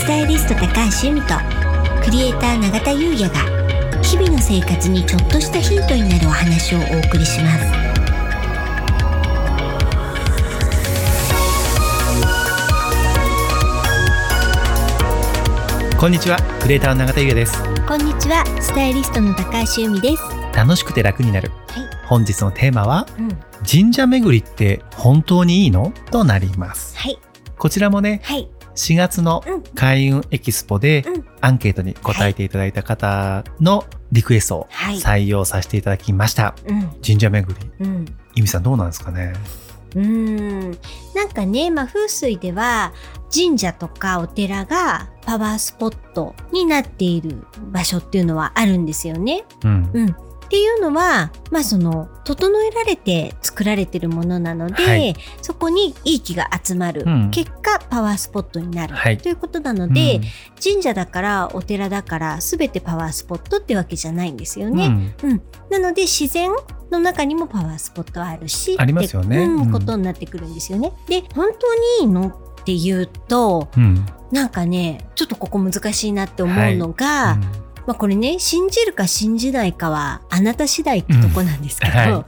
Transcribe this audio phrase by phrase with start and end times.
[0.00, 0.66] スタイリスト高
[1.02, 1.34] 橋由美と
[2.02, 3.34] クリエイター永田優也が
[4.02, 7.66] 日々の生活にちょっとしたヒントになるお話をお送りします。
[15.98, 17.62] こんにちはクリエイターの永田優也です。
[17.86, 20.22] こんにちはスタイリストの高橋由美です。
[20.56, 21.50] 楽しくて楽になる。
[21.68, 23.28] はい、本日のテーマはうん、
[23.70, 25.92] 神社巡りって本当にいいの？
[26.10, 26.96] となります。
[26.96, 27.18] はい。
[27.58, 28.48] こちらもねはい
[28.80, 29.62] 4月のうん。
[29.74, 31.26] 開運エキスポでうん。
[31.42, 34.96] アンケートに答えていただいた方のリクエストをはい。
[34.96, 36.88] 採用させていただきました、うん。
[37.06, 37.70] 神社巡り。
[37.80, 38.04] うん。
[38.34, 39.32] 由美さんどうなんですかね？
[39.94, 40.78] うーん。
[41.14, 42.92] なんかね、まあ、風水では
[43.34, 49.44] 神社とかお寺がパワースポットになっている場所っていうのはあるんですよね。
[49.64, 49.90] うん。
[49.92, 50.16] うん、
[50.50, 55.14] っていうのは、まあ、その整えられて作られてるものなので、はい。
[55.42, 57.30] そこにいい気が集まる、うん。
[57.30, 59.18] 結果パワースポットになる、はい。
[59.18, 60.22] ということなので、うん。
[60.60, 64.88] 神社だからお寺だから全てパワースポットってわけじゃないんですようね。
[64.88, 65.14] ん。
[65.70, 66.50] なので自然
[66.90, 69.44] の中にもパワースポットはあるしありますよね。
[69.44, 69.70] うんうん。
[69.70, 70.92] ことになってくるんですよね。
[71.06, 74.04] で本当にいいのっていうとうん。
[74.32, 81.96] なんかねちょっとここ難しいなって思うのが、うんまあこれね信じるか信じないかはあなた次第ってとこなんですけど、うん。
[81.96, 82.26] は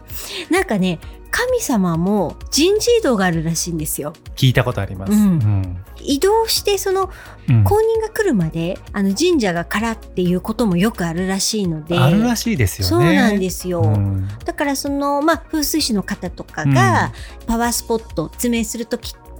[0.51, 0.99] なんかね
[1.31, 4.13] 神様も人事異動があるらしいんですよ。
[4.37, 5.19] 聞いたことあります、うん。
[5.19, 5.85] うん。
[6.03, 7.11] 移動してその
[7.49, 7.65] うん。
[7.65, 11.99] 公認が来るまであの神社が空っていうこともよくあるらしいので。
[11.99, 13.07] あるらしいですよね。
[13.07, 13.81] そうなんですよ。
[13.81, 14.29] うん。
[14.45, 17.13] だからその、まあ、風水師の方とかが
[17.47, 19.32] パワースポットを説明するときって、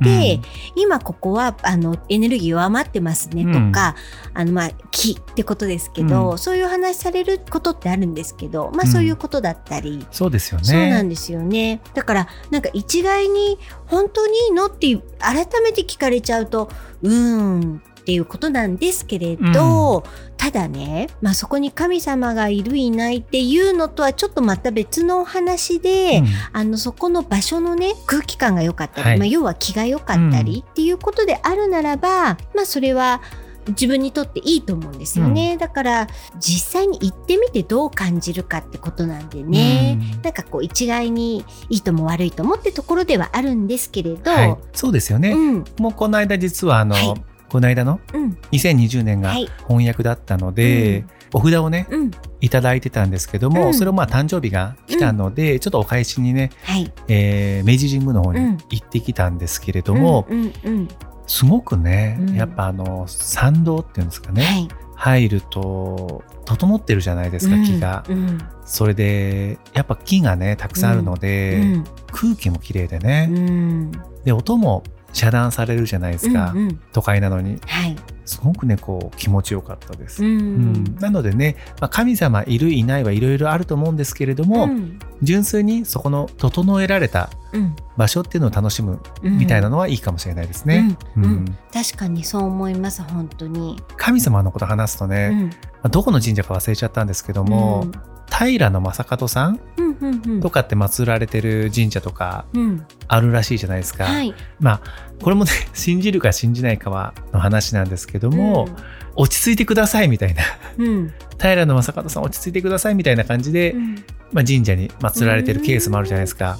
[0.75, 3.97] 今ここはあのエネルギー弱まってますねとか、
[4.35, 6.39] あのまあ気ってことですけど、うん。
[6.39, 8.93] そういう話されることってあるんですけど、まあ、うん。
[8.93, 10.65] そういうことだったり、そうですよね。
[10.65, 11.81] そうなんですよね。
[11.95, 16.71] だからなんか一概に本当にいいのって改めて聞かれちゃうと
[17.03, 20.03] うーんっていうことなんですけれど、
[20.37, 26.27] ただね、まあ、そこに神様がいるいないっていうのとはちょっとまた別のお話で、うん。
[26.53, 29.19] あのそこの場所のね空気感が良かったり、はい。
[29.19, 33.23] まあ、要は気が良かったりっていうことであるならば、まあそれは
[33.69, 36.09] 自分にとっていいと思うんですよね、だから
[36.41, 40.23] 実際に行ってみてどう感じるかってことなんでね、うん。
[40.23, 48.39] なんかこう一概にいいとも悪いともってところではあるんですけれど、はい、そうですよね、うんもうこの間実はあの、はいこの間のうん。
[48.51, 49.47] 2020年がはい。
[49.69, 51.05] 翻訳だったので、
[51.35, 52.11] お札をねうん。
[52.41, 53.75] いただいてたんですけども、うん。
[53.75, 56.91] それをまあ誕生日が来たので、ちょっとお返しにね、はい。
[57.09, 58.59] えー明治神宮の方にうん。
[58.71, 60.27] 行ってきたんですけれども、
[61.27, 62.35] すごくね、うん。
[62.35, 64.69] やっぱあの参道っていうんですかね、はい。
[64.97, 68.03] 入ると整ってるじゃないですか、木が。
[68.09, 68.39] うん。
[68.65, 71.85] それでやっぱ木がねたくさんあるので、うん。
[72.13, 73.93] 空気も綺麗でうね、ん。
[74.25, 76.81] で音も遮断されるじゃないですか、うんうん。
[76.93, 77.59] 都会なのに。
[77.67, 77.97] はい。
[78.25, 80.25] すごくねこう気持ちよかったです。
[80.25, 80.73] ううん。
[80.85, 84.99] んなのでね、まあ、神様いるいないはいろいろあると思うんですけれども、うん。
[85.23, 87.77] 純粋にそこの整えられたうん。
[87.97, 90.97] 場所っていうのを楽しむうんみたいなのはいいかもしれないですね。
[91.17, 91.45] うん。
[91.73, 93.77] 確かにそう思います本当に。
[93.97, 95.47] 神様のこと話すとうね、ん。
[95.49, 95.51] ま
[95.85, 97.87] あどこの神社か忘れちゃったんですけども、
[98.31, 99.61] 平の正門さん
[100.41, 102.87] とかって祀られてる神社とかうん。
[103.09, 104.05] あるらしいじゃないですか。
[104.05, 104.35] はい。
[104.61, 104.81] まあ
[105.21, 108.69] これもね 信じるか信じないかはの話なんですけども、
[109.15, 110.43] 落ち着いてくださいみたいな。
[110.79, 110.87] うん。
[110.87, 116.59] う ん平の正門さん落ち着いてくださいみたいな感じで、うんまあ、神社に祀られてるケースもあるじゃないですか。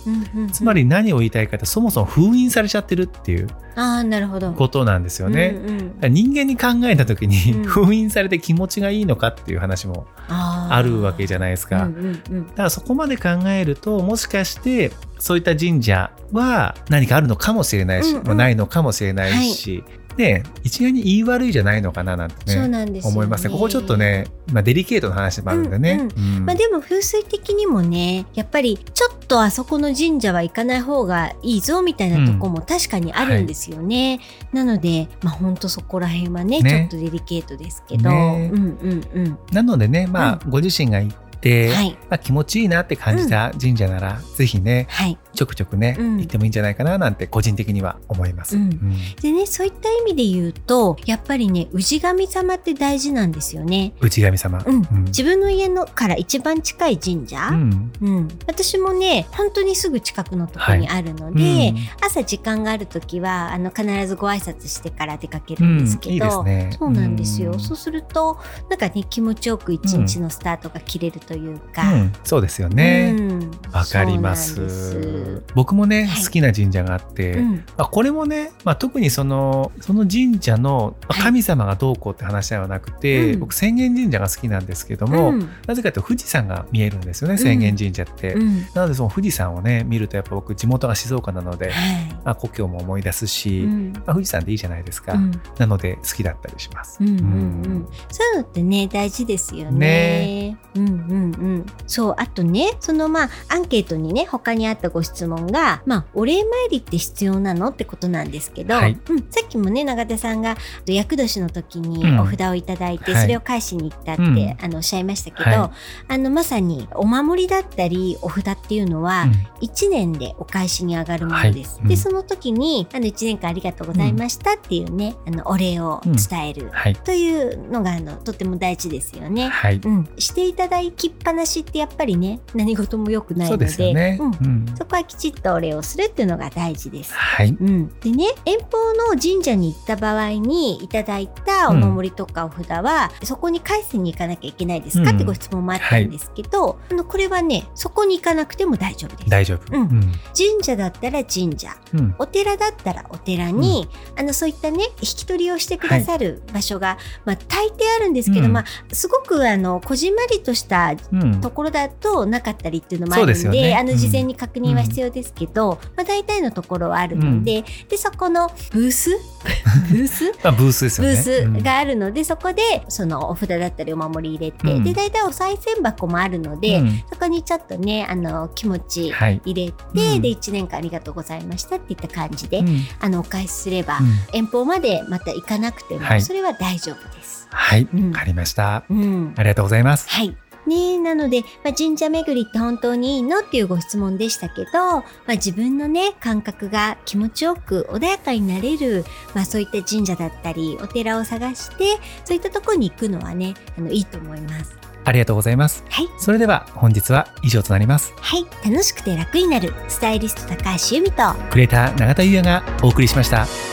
[0.53, 4.53] つまり何を言いたいかってそもそも封印されちゃってるっていうああなるほど。
[4.53, 5.55] ことなんですよね。
[5.57, 11.89] うんうん人間に考えた時に、うん封印されて気持ちがいいのかっていう話もあるわけじゃないですか。
[11.89, 19.85] だからそこまで考えるともしかしてそういった神社は何かあるのかもしれないし、うんうんまあないのかもしれないし、
[20.17, 23.15] ね一概に言い悪いじゃないのかななんてそうねなんですよね。
[23.15, 23.51] 思いますね。
[23.53, 26.09] ここちょっとね、まあ、デリケートな話もあるんでね。
[26.17, 34.21] うんうんまあでも風水的にもねやっぱりちょっとあそこの神社は行かない方がいいぞみたいなとこも確かにあるんですよね。
[34.53, 36.89] なのでまあ本当そこら辺はねね。
[36.91, 38.51] ちょっとデリケートですけど、ね。
[38.53, 39.39] うんうんうん。
[39.53, 41.15] なのでねまあ、ご自身が行
[41.51, 41.93] はい。
[42.09, 45.19] まあ、気持ちいいなって感じた神社なら、ぜひねはい。
[45.35, 46.19] ちょくちょくね、うん。
[46.19, 48.57] 行ってもいいんじゃないかななんて個人的には思います。
[48.57, 48.65] うん。
[48.65, 48.97] うん。
[49.21, 53.95] でねそういった意味で言うとやっぱりね氏神様って大事なんですよね。
[54.01, 54.63] 内神様。
[54.65, 54.87] うん。
[54.93, 55.05] うん。
[55.05, 57.93] 自分の家のから一番近い神社、うん。
[58.01, 61.77] うん、私もね本当にすぐ近くのところにあるので、うん。
[62.05, 66.49] 朝時間がある時はあの必ずご挨拶してから出かけるんですけど、うん。
[66.49, 66.77] いいですね。
[66.79, 67.61] そうなんですよ、うん。
[67.61, 68.39] そうすると
[68.69, 73.15] なんかね気持ちよく一日のスタートが切れるというか、うんそうですよね。
[73.19, 73.42] うん
[73.73, 74.69] わかります。
[74.69, 75.43] す。
[75.55, 76.25] 僕もね、はい。
[76.25, 77.57] 好きな神社があって、うん。
[77.57, 83.41] まあ、これもね、まあ、特にそのその神社の神様がどうこうって話ではなくて、うん。
[83.41, 85.49] 僕浅間神社が好きなんですけども、うん。
[85.67, 88.35] なぜかというと富士山が見えるんですよね浅間神社って。
[88.35, 88.61] うん。
[88.75, 91.75] なのでその富士山をね見るとやっぱ僕地元が静岡なので、はい。
[92.25, 93.93] まあ、故郷も思い出すし、うん。
[93.93, 95.33] まあ、富士山でいいじゃないですか、うん。
[95.59, 96.99] なので好きだったりします。
[97.01, 99.79] うんうんううんん、そういうのってね大事ですよね。
[99.79, 100.59] ね。
[100.75, 100.97] うんうんう
[101.59, 101.67] ん。
[101.87, 108.99] そうあとねそのまあアンケートにね他にあったご質問がまあお礼参りって必要なのってことなんですけど、はい。
[109.09, 110.57] うん、さっきもね永田さんが
[110.87, 112.21] 厄年の時にうん。
[112.21, 113.23] お札をいただいて、はい。
[113.23, 114.57] それを返しに行ったって、うん。
[114.61, 115.73] あのおっしゃいましたけど、は
[116.09, 119.33] あのまさにお守りだったりお札っていうのは、うん。
[119.67, 121.77] 1年でお返しに上がるものです。
[121.77, 121.83] はい。
[121.83, 121.89] うん。
[121.89, 129.49] でその時にあの1年間ありがとうございましたっていうね、あのお礼を伝える、はい、というのがあのとても大事ですよね。
[129.49, 129.81] はい。
[129.85, 134.19] うん、していただきっぱなしってやっぱりね何事も良くないそうのでですよね。
[134.21, 134.27] うん。
[134.27, 137.13] うんそこはきちっとお礼をするっていうのが大事です。
[137.15, 145.17] はい、うん、でね遠方の神社に行った場合にいただいたお守りとかお札は、そこに返しに行かなきゃいけないですか、うん。
[145.17, 149.31] ってご質問もあったんですけど、あのこれはねそこに行かなくても大丈夫です。
[149.31, 149.63] 大丈夫。
[149.73, 151.77] 神社だったら神社。
[151.95, 152.15] うん。
[152.19, 153.89] お寺だったらお寺に、
[154.19, 158.53] あのそういったね引き取りをしてくださる場所が、まあ、大抵あるんですけど、うん。
[158.53, 161.41] まあ、すごくあのこじんまりとしたうん。
[161.41, 163.77] ところだとなかったりっていうのもあるんでそうですよね。
[163.77, 169.11] あのうん事前に確認は必要ですけど、まあ、大体のところはあるので,、でそこのブース？
[169.91, 170.33] ブース？
[170.43, 171.21] まあ、ブースですよブね。
[171.21, 174.85] ースがあるので、そこでそのお札だったりお守り入れて、うん。
[174.85, 177.03] で大体お賽銭箱もあるのうんで、うん。
[177.13, 179.41] そこにちょっとねあの気持ちはい。
[179.45, 180.23] 入れて、うん。
[180.23, 182.81] で1年間ありがとうございましたっていった感じで、うん。
[183.01, 184.07] あのお返しすれば、うん。
[184.33, 186.23] 遠方までまた行かなくても、はい。
[186.23, 187.49] それは大丈夫です。
[187.51, 188.11] はい、うん。
[188.13, 188.85] わかりました。
[188.89, 190.09] うん、ありがとうございます。
[190.09, 190.37] はい。
[190.67, 199.05] ねえなので、まあ、神社巡りって本当にいいのっていうご質問でしたけど、まあ、自分のね感覚が気持ちよく穏やかになれる、
[199.35, 204.77] まあ、そういった神社だったりお寺を探してそういったところに行くのはねあのいいと思います。
[205.05, 205.85] ありがとうございます。
[205.91, 208.13] はい、それでは本日は以上となります。
[208.21, 213.72] はい、楽しくて楽になるスタイリスト高橋由美とクリエイター永田優也がお送りしました。